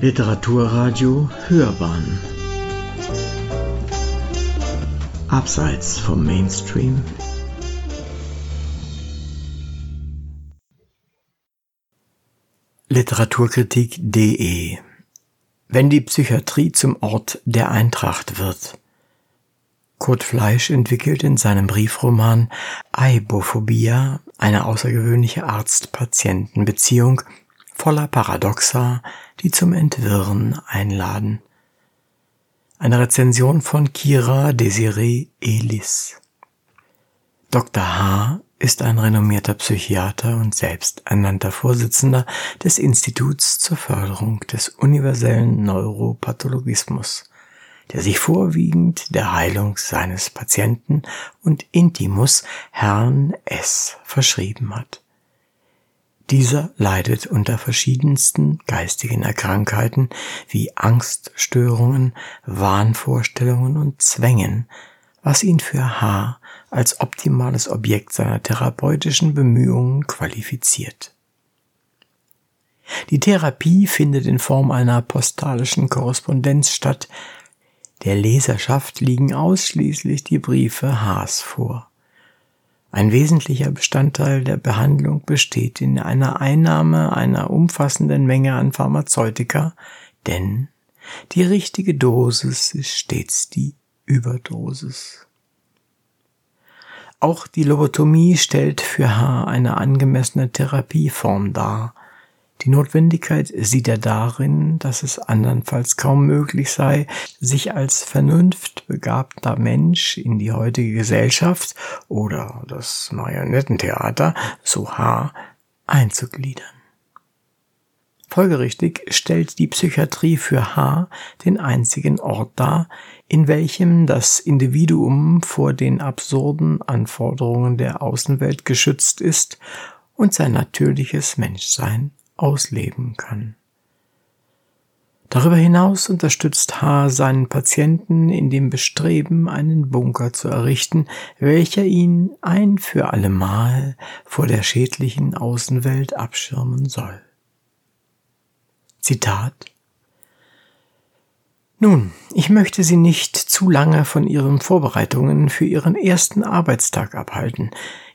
Literaturradio 0.00 1.28
Hörbahn. 1.48 2.20
Abseits 5.26 5.98
vom 5.98 6.24
Mainstream. 6.24 7.02
Literaturkritik.de 12.88 14.78
Wenn 15.66 15.90
die 15.90 16.00
Psychiatrie 16.02 16.70
zum 16.70 16.98
Ort 17.00 17.40
der 17.44 17.72
Eintracht 17.72 18.38
wird. 18.38 18.78
Kurt 19.98 20.22
Fleisch 20.22 20.70
entwickelt 20.70 21.24
in 21.24 21.36
seinem 21.36 21.66
Briefroman 21.66 22.52
Aibophobia 22.92 24.20
eine 24.38 24.64
außergewöhnliche 24.66 25.42
Arzt-Patienten-Beziehung 25.42 27.22
voller 27.78 28.08
Paradoxa, 28.08 29.02
die 29.40 29.50
zum 29.50 29.72
Entwirren 29.72 30.60
einladen. 30.66 31.40
Eine 32.78 32.98
Rezension 32.98 33.62
von 33.62 33.92
Kira 33.92 34.52
Desiree 34.52 35.28
Elis. 35.40 36.20
Dr. 37.50 37.82
H. 37.82 38.40
ist 38.58 38.82
ein 38.82 38.98
renommierter 38.98 39.54
Psychiater 39.54 40.36
und 40.36 40.54
selbst 40.54 41.02
ernannter 41.06 41.52
Vorsitzender 41.52 42.26
des 42.62 42.78
Instituts 42.78 43.58
zur 43.58 43.76
Förderung 43.76 44.40
des 44.40 44.68
universellen 44.68 45.62
Neuropathologismus, 45.62 47.30
der 47.92 48.02
sich 48.02 48.18
vorwiegend 48.18 49.14
der 49.14 49.32
Heilung 49.32 49.76
seines 49.76 50.30
Patienten 50.30 51.02
und 51.42 51.64
Intimus 51.70 52.42
Herrn 52.70 53.34
S. 53.44 53.96
verschrieben 54.04 54.74
hat. 54.74 55.00
Dieser 56.30 56.70
leidet 56.76 57.26
unter 57.26 57.56
verschiedensten 57.56 58.58
geistigen 58.66 59.22
Erkrankheiten 59.22 60.10
wie 60.48 60.76
Angststörungen, 60.76 62.12
Wahnvorstellungen 62.44 63.78
und 63.78 64.02
Zwängen, 64.02 64.68
was 65.22 65.42
ihn 65.42 65.58
für 65.58 66.00
H. 66.02 66.38
als 66.70 67.00
optimales 67.00 67.68
Objekt 67.68 68.12
seiner 68.12 68.42
therapeutischen 68.42 69.32
Bemühungen 69.32 70.06
qualifiziert. 70.06 71.14
Die 73.10 73.20
Therapie 73.20 73.86
findet 73.86 74.26
in 74.26 74.38
Form 74.38 74.70
einer 74.70 75.00
postalischen 75.00 75.88
Korrespondenz 75.88 76.72
statt. 76.72 77.08
Der 78.04 78.14
Leserschaft 78.14 79.00
liegen 79.00 79.34
ausschließlich 79.34 80.24
die 80.24 80.38
Briefe 80.38 81.00
Haas 81.02 81.40
vor. 81.40 81.90
Ein 82.90 83.12
wesentlicher 83.12 83.70
Bestandteil 83.70 84.44
der 84.44 84.56
Behandlung 84.56 85.22
besteht 85.24 85.80
in 85.80 85.98
einer 85.98 86.40
Einnahme 86.40 87.14
einer 87.14 87.50
umfassenden 87.50 88.24
Menge 88.26 88.54
an 88.54 88.72
Pharmazeutika, 88.72 89.74
denn 90.26 90.68
die 91.32 91.42
richtige 91.42 91.94
Dosis 91.94 92.72
ist 92.72 92.90
stets 92.90 93.50
die 93.50 93.74
Überdosis. 94.06 95.26
Auch 97.20 97.46
die 97.46 97.64
Lobotomie 97.64 98.36
stellt 98.36 98.80
für 98.80 99.16
H. 99.16 99.44
eine 99.44 99.76
angemessene 99.76 100.50
Therapieform 100.50 101.52
dar, 101.52 101.94
die 102.60 102.70
Notwendigkeit 102.70 103.52
sieht 103.54 103.86
er 103.86 103.98
darin, 103.98 104.78
dass 104.80 105.02
es 105.04 105.18
andernfalls 105.18 105.96
kaum 105.96 106.26
möglich 106.26 106.72
sei, 106.72 107.06
sich 107.40 107.74
als 107.74 108.02
vernunftbegabter 108.02 109.58
Mensch 109.58 110.18
in 110.18 110.38
die 110.38 110.52
heutige 110.52 110.92
Gesellschaft 110.92 111.76
oder 112.08 112.64
das 112.66 113.10
Marionettentheater, 113.12 114.34
so 114.64 114.90
H., 114.90 115.32
einzugliedern. 115.86 116.66
Folgerichtig 118.28 119.06
stellt 119.08 119.58
die 119.58 119.68
Psychiatrie 119.68 120.36
für 120.36 120.76
H 120.76 121.08
den 121.44 121.58
einzigen 121.58 122.20
Ort 122.20 122.52
dar, 122.56 122.88
in 123.26 123.48
welchem 123.48 124.06
das 124.06 124.38
Individuum 124.38 125.42
vor 125.42 125.72
den 125.72 126.00
absurden 126.00 126.82
Anforderungen 126.82 127.78
der 127.78 128.02
Außenwelt 128.02 128.66
geschützt 128.66 129.22
ist 129.22 129.58
und 130.14 130.34
sein 130.34 130.52
natürliches 130.52 131.38
Menschsein 131.38 132.10
ausleben 132.38 133.16
kann. 133.16 133.54
Darüber 135.30 135.56
hinaus 135.56 136.08
unterstützt 136.08 136.80
H. 136.80 137.10
seinen 137.10 137.48
Patienten 137.48 138.30
in 138.30 138.48
dem 138.48 138.70
Bestreben, 138.70 139.48
einen 139.48 139.90
Bunker 139.90 140.32
zu 140.32 140.48
errichten, 140.48 141.06
welcher 141.38 141.84
ihn 141.84 142.30
ein 142.40 142.78
für 142.78 143.12
allemal 143.12 143.96
vor 144.24 144.46
der 144.46 144.62
schädlichen 144.62 145.34
Außenwelt 145.34 146.16
abschirmen 146.16 146.88
soll. 146.88 147.20
Zitat 149.00 149.66
Nun, 151.78 152.12
ich 152.32 152.48
möchte 152.48 152.82
Sie 152.82 152.96
nicht 152.96 153.36
zu 153.36 153.68
lange 153.68 154.06
von 154.06 154.26
Ihren 154.26 154.60
Vorbereitungen 154.60 155.50
für 155.50 155.66
Ihren 155.66 155.94
ersten 155.94 156.42
Arbeitstag 156.42 157.14
abhalten 157.14 157.70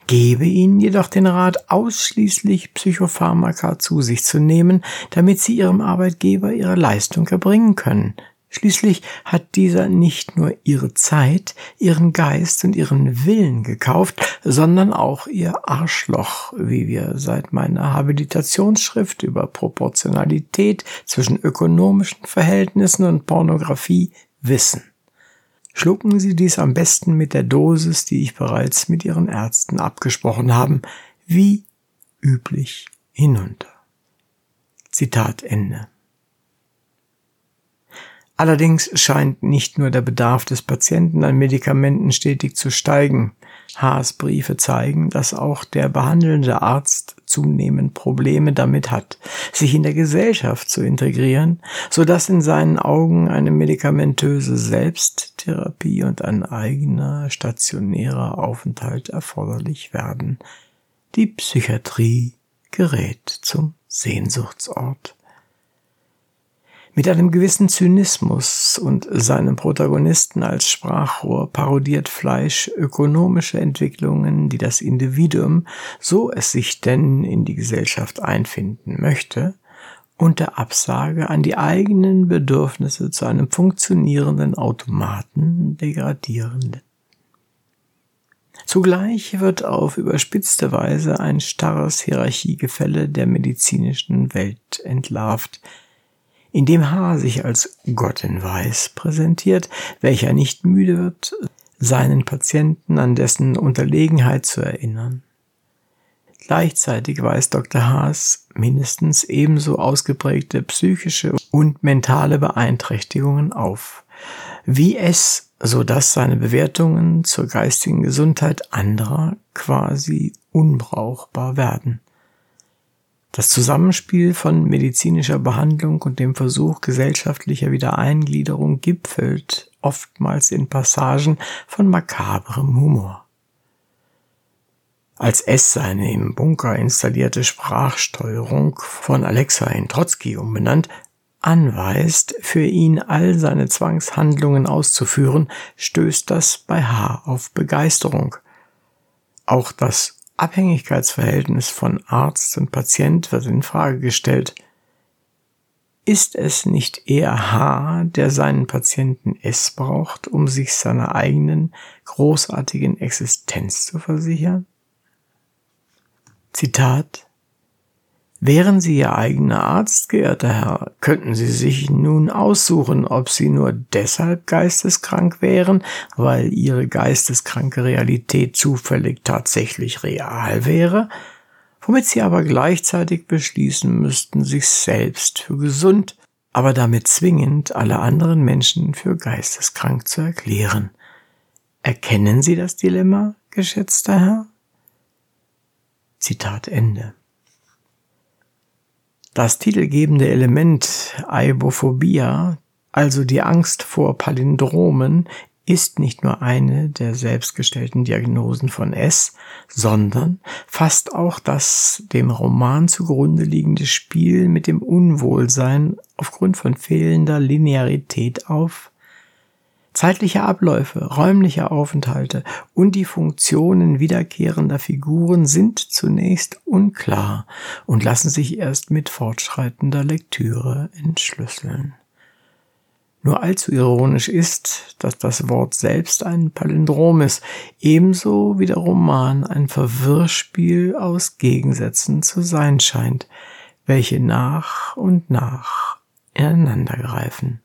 gebe 0.07 0.45
Ihnen 0.45 0.79
jedoch 0.79 1.07
den 1.07 1.27
Rat, 1.27 1.69
ausschließlich 1.69 2.73
Psychopharmaka 2.73 3.79
zu 3.79 4.01
sich 4.01 4.23
zu 4.23 4.39
nehmen, 4.39 4.83
damit 5.09 5.39
Sie 5.39 5.55
Ihrem 5.55 5.81
Arbeitgeber 5.81 6.53
Ihre 6.53 6.75
Leistung 6.75 7.27
erbringen 7.27 7.75
können. 7.75 8.15
Schließlich 8.55 9.01
hat 9.25 9.55
dieser 9.55 9.89
nicht 9.89 10.37
nur 10.37 10.55
Ihre 10.63 10.93
Zeit, 10.93 11.55
Ihren 11.79 12.13
Geist 12.13 12.63
und 12.63 12.75
Ihren 12.75 13.25
Willen 13.25 13.63
gekauft, 13.63 14.39
sondern 14.43 14.93
auch 14.93 15.25
Ihr 15.25 15.67
Arschloch, 15.67 16.53
wie 16.55 16.87
wir 16.87 17.13
seit 17.15 17.51
meiner 17.51 17.93
Habilitationsschrift 17.93 19.23
über 19.23 19.47
Proportionalität 19.47 20.83
zwischen 21.05 21.39
ökonomischen 21.41 22.25
Verhältnissen 22.25 23.05
und 23.05 23.25
Pornografie 23.25 24.11
wissen. 24.41 24.83
Schlucken 25.73 26.19
Sie 26.19 26.35
dies 26.35 26.59
am 26.59 26.73
besten 26.73 27.13
mit 27.13 27.33
der 27.33 27.43
Dosis, 27.43 28.05
die 28.05 28.21
ich 28.21 28.35
bereits 28.35 28.89
mit 28.89 29.03
Ihren 29.03 29.27
Ärzten 29.27 29.79
abgesprochen 29.79 30.53
habe, 30.53 30.81
wie 31.25 31.63
üblich 32.21 32.87
hinunter. 33.11 33.67
Zitat 34.91 35.41
Ende. 35.41 35.87
Allerdings 38.37 38.89
scheint 38.99 39.43
nicht 39.43 39.77
nur 39.77 39.89
der 39.89 40.01
Bedarf 40.01 40.45
des 40.45 40.61
Patienten 40.61 41.23
an 41.23 41.37
Medikamenten 41.37 42.11
stetig 42.11 42.55
zu 42.55 42.71
steigen. 42.71 43.33
Haas 43.75 44.13
Briefe 44.13 44.57
zeigen, 44.57 45.09
dass 45.09 45.33
auch 45.33 45.63
der 45.63 45.89
behandelnde 45.89 46.61
Arzt 46.61 47.15
zunehmend 47.33 47.95
Probleme 47.95 48.53
damit 48.53 48.91
hat, 48.91 49.17
sich 49.51 49.73
in 49.73 49.83
der 49.83 49.95
Gesellschaft 49.95 50.69
zu 50.69 50.83
integrieren, 50.83 51.59
so 51.89 52.05
dass 52.05 52.29
in 52.29 52.41
seinen 52.41 52.77
Augen 52.77 53.27
eine 53.27 53.49
medikamentöse 53.49 54.55
Selbsttherapie 54.55 56.03
und 56.03 56.23
ein 56.23 56.43
eigener 56.43 57.29
stationärer 57.31 58.37
Aufenthalt 58.37 59.09
erforderlich 59.09 59.93
werden. 59.93 60.37
Die 61.15 61.27
Psychiatrie 61.27 62.33
gerät 62.71 63.29
zum 63.41 63.73
Sehnsuchtsort. 63.87 65.15
Mit 66.95 67.07
einem 67.07 67.31
gewissen 67.31 67.69
Zynismus 67.69 68.77
und 68.77 69.07
seinem 69.09 69.55
Protagonisten 69.55 70.43
als 70.43 70.69
Sprachrohr 70.69 71.51
parodiert 71.51 72.07
Fleisch 72.07 72.69
ökonomische 72.75 73.59
Entwicklungen, 73.59 74.47
die 74.49 74.59
das 74.59 74.79
Individuum, 74.79 75.65
so 75.99 76.31
es 76.31 76.51
sich 76.51 76.81
denn 76.81 77.23
in 77.23 77.45
die 77.45 77.55
Gesellschaft 77.55 78.21
einfinden 78.21 79.01
möchte, 79.01 79.55
unter 80.17 80.59
Absage 80.59 81.31
an 81.31 81.41
die 81.41 81.57
eigenen 81.57 82.27
Bedürfnisse 82.27 83.09
zu 83.09 83.25
einem 83.25 83.49
funktionierenden 83.49 84.53
Automaten 84.53 85.75
degradieren. 85.77 86.81
Zugleich 88.67 89.39
wird 89.39 89.65
auf 89.65 89.97
überspitzte 89.97 90.71
Weise 90.71 91.19
ein 91.19 91.39
starres 91.39 92.01
Hierarchiegefälle 92.01 93.09
der 93.09 93.25
medizinischen 93.25 94.31
Welt 94.35 94.79
entlarvt, 94.83 95.59
in 96.53 96.65
dem 96.65 96.91
H. 96.91 97.17
sich 97.17 97.43
als 97.43 97.77
Gott 97.93 98.23
in 98.23 98.41
Weiß 98.41 98.91
präsentiert, 98.95 99.69
welcher 99.99 100.31
nicht 100.31 100.65
müde 100.65 100.97
wird, 100.97 101.35
seinen 101.79 102.23
Patienten 102.23 102.99
an 102.99 103.15
dessen 103.15 103.57
Unterlegenheit 103.57 104.45
zu 104.45 104.61
erinnern. 104.61 105.23
Gleichzeitig 106.45 107.21
weist 107.21 107.53
Dr. 107.55 107.87
Haas 107.87 108.47
mindestens 108.53 109.23
ebenso 109.23 109.79
ausgeprägte 109.79 110.61
psychische 110.61 111.35
und 111.51 111.83
mentale 111.83 112.37
Beeinträchtigungen 112.37 113.51
auf, 113.51 114.03
wie 114.65 114.95
es, 114.95 115.49
so 115.59 115.83
dass 115.83 116.13
seine 116.13 116.35
Bewertungen 116.35 117.23
zur 117.23 117.47
geistigen 117.47 118.03
Gesundheit 118.03 118.73
anderer 118.73 119.37
quasi 119.53 120.33
unbrauchbar 120.51 121.57
werden. 121.57 122.01
Das 123.33 123.49
Zusammenspiel 123.49 124.35
von 124.35 124.65
medizinischer 124.65 125.39
Behandlung 125.39 126.03
und 126.03 126.19
dem 126.19 126.35
Versuch 126.35 126.81
gesellschaftlicher 126.81 127.71
Wiedereingliederung 127.71 128.79
gipfelt 128.79 129.71
oftmals 129.81 130.51
in 130.51 130.69
Passagen 130.69 131.39
von 131.65 131.87
makabrem 131.87 132.79
Humor. 132.79 133.25
Als 135.15 135.41
S 135.41 135.73
seine 135.73 136.13
im 136.13 136.35
Bunker 136.35 136.75
installierte 136.75 137.43
Sprachsteuerung 137.43 138.79
von 138.79 139.23
Alexa 139.23 139.65
in 139.65 139.87
Trotzki 139.87 140.37
umbenannt, 140.37 140.87
anweist, 141.41 142.35
für 142.39 142.63
ihn 142.63 142.99
all 142.99 143.39
seine 143.39 143.67
Zwangshandlungen 143.67 144.67
auszuführen, 144.67 145.49
stößt 145.75 146.29
das 146.29 146.59
bei 146.59 146.83
H 146.83 147.23
auf 147.25 147.49
Begeisterung. 147.49 148.35
Auch 149.47 149.71
das 149.71 150.19
Abhängigkeitsverhältnis 150.37 151.69
von 151.69 152.03
Arzt 152.07 152.57
und 152.57 152.71
Patient 152.71 153.31
wird 153.31 153.45
in 153.45 153.63
Frage 153.63 153.99
gestellt. 153.99 154.55
Ist 156.05 156.35
es 156.35 156.65
nicht 156.65 157.07
eher 157.07 157.51
H, 157.53 158.03
der 158.05 158.29
seinen 158.29 158.67
Patienten 158.67 159.37
S 159.41 159.71
braucht, 159.71 160.27
um 160.27 160.47
sich 160.47 160.73
seiner 160.73 161.15
eigenen 161.15 161.73
großartigen 162.05 162.99
Existenz 162.99 163.85
zu 163.85 163.99
versichern? 163.99 164.65
Zitat 166.51 167.27
Wären 168.45 168.81
Sie 168.81 168.97
Ihr 168.97 169.15
eigener 169.15 169.63
Arzt, 169.63 170.09
geehrter 170.09 170.49
Herr, 170.49 170.91
könnten 170.99 171.33
Sie 171.33 171.47
sich 171.47 171.89
nun 171.89 172.29
aussuchen, 172.29 173.07
ob 173.07 173.29
Sie 173.29 173.47
nur 173.47 173.71
deshalb 173.71 174.47
geisteskrank 174.47 175.41
wären, 175.41 175.81
weil 176.17 176.51
Ihre 176.51 176.89
geisteskranke 176.89 177.85
Realität 177.85 178.57
zufällig 178.57 179.21
tatsächlich 179.23 180.03
real 180.03 180.65
wäre, 180.65 181.07
womit 181.81 182.05
Sie 182.05 182.21
aber 182.21 182.43
gleichzeitig 182.43 183.27
beschließen 183.27 183.97
müssten, 183.97 184.43
sich 184.43 184.67
selbst 184.67 185.39
für 185.39 185.55
gesund, 185.55 186.17
aber 186.51 186.73
damit 186.73 187.07
zwingend 187.07 187.73
alle 187.73 187.99
anderen 187.99 188.43
Menschen 188.43 188.93
für 188.93 189.15
geisteskrank 189.15 190.05
zu 190.09 190.19
erklären. 190.19 190.89
Erkennen 191.81 192.41
Sie 192.41 192.57
das 192.57 192.75
Dilemma, 192.75 193.35
geschätzter 193.51 194.19
Herr? 194.19 194.45
Zitat 196.19 196.67
Ende. 196.67 197.13
Das 199.33 199.57
titelgebende 199.57 200.29
Element 200.29 201.23
Aibophobia, 201.27 202.59
also 202.91 203.25
die 203.25 203.41
Angst 203.41 203.81
vor 203.81 204.17
Palindromen, 204.17 205.27
ist 205.65 205.97
nicht 205.97 206.23
nur 206.23 206.41
eine 206.41 206.89
der 206.89 207.15
selbstgestellten 207.15 208.03
Diagnosen 208.03 208.69
von 208.69 208.93
S, 208.93 209.33
sondern 209.69 210.39
fasst 210.67 211.15
auch 211.15 211.39
das 211.39 212.03
dem 212.11 212.29
Roman 212.29 212.87
zugrunde 212.89 213.43
liegende 213.43 213.85
Spiel 213.85 214.49
mit 214.49 214.67
dem 214.67 214.81
Unwohlsein 214.81 215.95
aufgrund 216.17 216.57
von 216.57 216.75
fehlender 216.75 217.39
Linearität 217.39 218.47
auf, 218.49 218.91
Zeitliche 219.93 220.41
Abläufe, 220.41 221.05
räumliche 221.05 221.69
Aufenthalte 221.69 222.43
und 222.73 222.95
die 222.95 223.05
Funktionen 223.05 223.99
wiederkehrender 223.99 224.79
Figuren 224.79 225.45
sind 225.45 225.77
zunächst 225.77 226.59
unklar 226.65 227.45
und 227.85 228.03
lassen 228.03 228.29
sich 228.29 228.57
erst 228.57 228.89
mit 228.89 229.09
fortschreitender 229.09 230.03
Lektüre 230.03 230.89
entschlüsseln. 230.97 231.93
Nur 233.21 233.41
allzu 233.41 233.71
ironisch 233.71 234.27
ist, 234.27 234.97
dass 234.99 235.17
das 235.17 235.47
Wort 235.47 235.75
selbst 235.75 236.25
ein 236.25 236.51
Palindrom 236.51 237.21
ist, 237.21 237.41
ebenso 237.79 238.59
wie 238.59 238.65
der 238.65 238.75
Roman 238.75 239.45
ein 239.45 239.69
Verwirrspiel 239.69 240.95
aus 240.95 241.37
Gegensätzen 241.37 242.21
zu 242.21 242.41
sein 242.41 242.81
scheint, 242.81 243.29
welche 243.85 244.19
nach 244.19 244.97
und 244.97 245.29
nach 245.29 245.99
ineinandergreifen. 246.33 247.62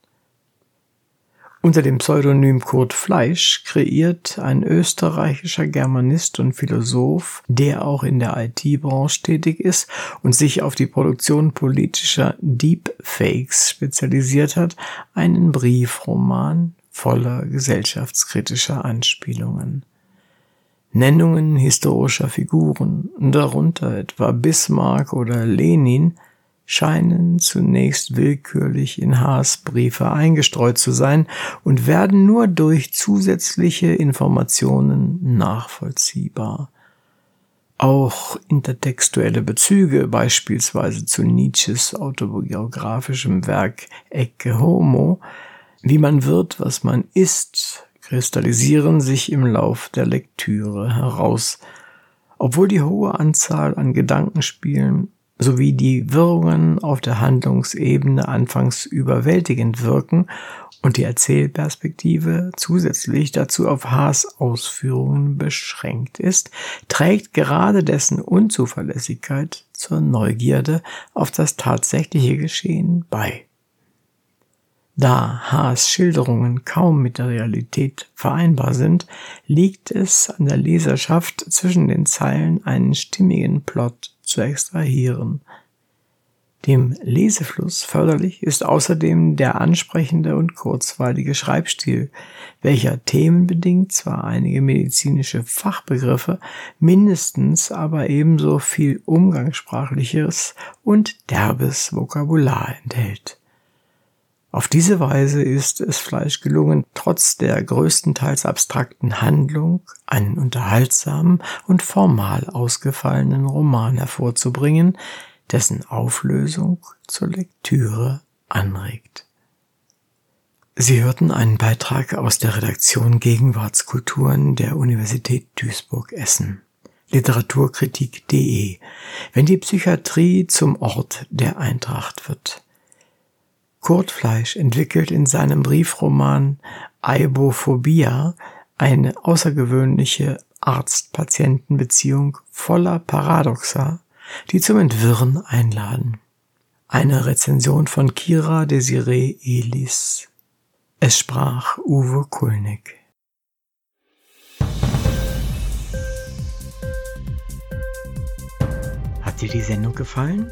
Unter 1.61 1.81
dem 1.81 1.97
Pseudonym 1.97 2.61
Kurt 2.61 2.93
Fleisch 2.93 3.65
kreiert 3.65 4.39
ein 4.39 4.63
österreichischer 4.63 5.67
Germanist 5.67 6.39
und 6.39 6.53
Philosoph, 6.53 7.43
der 7.49 7.85
auch 7.85 8.03
in 8.03 8.19
der 8.19 8.37
IT-Branche 8.37 9.23
tätig 9.23 9.59
ist 9.59 9.89
und 10.23 10.33
sich 10.33 10.61
auf 10.61 10.75
die 10.75 10.87
Produktion 10.87 11.51
politischer 11.51 12.35
Deepfakes 12.39 13.71
spezialisiert 13.71 14.55
hat, 14.55 14.77
einen 15.13 15.51
Briefroman 15.51 16.75
voller 16.91 17.45
gesellschaftskritischer 17.45 18.85
Anspielungen. 18.85 19.83
Nennungen 20.93 21.57
historischer 21.57 22.29
Figuren, 22.29 23.09
darunter 23.19 23.97
etwa 23.97 24.31
Bismarck 24.31 25.11
oder 25.11 25.45
Lenin, 25.45 26.15
scheinen 26.71 27.39
zunächst 27.39 28.15
willkürlich 28.15 29.01
in 29.01 29.19
Haas 29.19 29.57
Briefe 29.57 30.11
eingestreut 30.11 30.77
zu 30.77 30.91
sein 30.91 31.25
und 31.63 31.87
werden 31.87 32.27
nur 32.27 32.47
durch 32.47 32.93
zusätzliche 32.93 33.87
Informationen 33.87 35.35
nachvollziehbar. 35.35 36.69
Auch 37.79 38.37
intertextuelle 38.49 39.41
Bezüge, 39.41 40.07
beispielsweise 40.07 41.07
zu 41.07 41.23
Nietzsches 41.23 41.95
autobiografischem 41.95 43.47
Werk 43.47 43.87
Ecce 44.11 44.59
Homo, 44.59 45.21
wie 45.81 45.97
man 45.97 46.23
wird, 46.23 46.59
was 46.59 46.83
man 46.83 47.05
ist, 47.15 47.87
kristallisieren 48.01 49.01
sich 49.01 49.31
im 49.31 49.43
Lauf 49.47 49.89
der 49.89 50.05
Lektüre 50.05 50.95
heraus. 50.95 51.57
Obwohl 52.37 52.67
die 52.67 52.83
hohe 52.83 53.19
Anzahl 53.19 53.73
an 53.75 53.95
Gedankenspielen 53.95 55.11
sowie 55.39 55.73
die 55.73 56.11
Wirrungen 56.11 56.79
auf 56.79 56.99
der 56.99 57.21
Handlungsebene 57.21 58.27
anfangs 58.27 58.85
überwältigend 58.85 59.81
wirken 59.81 60.27
und 60.81 60.97
die 60.97 61.03
Erzählperspektive 61.03 62.51
zusätzlich 62.55 63.31
dazu 63.31 63.67
auf 63.67 63.85
Haas 63.85 64.39
Ausführungen 64.39 65.37
beschränkt 65.37 66.19
ist, 66.19 66.51
trägt 66.89 67.33
gerade 67.33 67.83
dessen 67.83 68.21
Unzuverlässigkeit 68.21 69.65
zur 69.73 70.01
Neugierde 70.01 70.81
auf 71.13 71.31
das 71.31 71.55
tatsächliche 71.55 72.37
Geschehen 72.37 73.05
bei. 73.09 73.45
Da 74.95 75.39
Haas 75.51 75.89
Schilderungen 75.89 76.65
kaum 76.65 77.01
mit 77.01 77.19
der 77.19 77.29
Realität 77.29 78.09
vereinbar 78.15 78.73
sind, 78.73 79.07
liegt 79.47 79.91
es 79.91 80.29
an 80.29 80.45
der 80.45 80.57
Leserschaft 80.57 81.45
zwischen 81.49 81.87
den 81.87 82.05
Zeilen 82.05 82.65
einen 82.65 82.93
stimmigen 82.93 83.61
Plot 83.61 84.11
zu 84.29 84.41
extrahieren. 84.41 85.41
Dem 86.65 86.93
Lesefluss 87.01 87.83
förderlich 87.83 88.43
ist 88.43 88.65
außerdem 88.65 89.37
der 89.37 89.61
ansprechende 89.61 90.35
und 90.35 90.55
kurzweilige 90.55 91.33
Schreibstil, 91.33 92.11
welcher 92.61 93.03
themenbedingt 93.05 93.93
zwar 93.93 94.25
einige 94.25 94.61
medizinische 94.61 95.43
Fachbegriffe, 95.43 96.39
mindestens 96.79 97.71
aber 97.71 98.09
ebenso 98.09 98.59
viel 98.59 99.01
umgangssprachliches 99.05 100.53
und 100.83 101.31
derbes 101.31 101.93
Vokabular 101.93 102.75
enthält. 102.83 103.38
Auf 104.51 104.67
diese 104.67 104.99
Weise 104.99 105.43
ist 105.43 105.79
es 105.79 105.99
Fleisch 105.99 106.41
gelungen, 106.41 106.85
trotz 106.95 107.37
der 107.37 107.61
größtenteils 107.63 108.45
abstrakten 108.45 109.21
Handlung 109.21 109.81
einen 110.07 110.39
unterhaltsamen 110.39 111.43
und 111.67 111.83
formal 111.83 112.49
ausgefallenen 112.49 113.45
Roman 113.45 113.97
hervorzubringen, 113.97 114.97
dessen 115.51 115.85
Auflösung 115.85 116.83
zur 117.07 117.27
Lektüre 117.27 118.21
anregt. 118.47 119.25
Sie 120.75 121.03
hörten 121.03 121.29
einen 121.31 121.57
Beitrag 121.57 122.15
aus 122.15 122.39
der 122.39 122.55
Redaktion 122.55 123.19
Gegenwartskulturen 123.19 124.55
der 124.55 124.77
Universität 124.77 125.47
Duisburg-Essen. 125.55 126.61
Literaturkritik.de, 127.11 128.79
wenn 129.33 129.45
die 129.45 129.57
Psychiatrie 129.57 130.47
zum 130.47 130.81
Ort 130.81 131.25
der 131.29 131.57
Eintracht 131.57 132.29
wird. 132.29 132.63
Kurt 133.79 134.11
Fleisch 134.11 134.55
entwickelt 134.55 135.09
in 135.11 135.25
seinem 135.25 135.63
Briefroman 135.63 136.59
Aibophobia 137.01 138.35
eine 138.77 139.13
außergewöhnliche 139.23 140.37
Arzt-Patienten-Beziehung 140.61 142.37
voller 142.51 142.99
Paradoxa, 142.99 143.99
die 144.51 144.59
zum 144.59 144.79
Entwirren 144.79 145.37
einladen. 145.45 146.19
Eine 146.87 147.25
Rezension 147.25 147.87
von 147.87 148.15
Kira 148.15 148.65
Desiree 148.65 149.37
Elis. 149.43 150.27
Es 150.99 151.17
sprach 151.17 151.77
Uwe 151.77 152.25
Kulnig. 152.29 152.95
Hat 159.21 159.39
dir 159.39 159.49
die 159.49 159.61
Sendung 159.61 159.95
gefallen? 159.95 160.51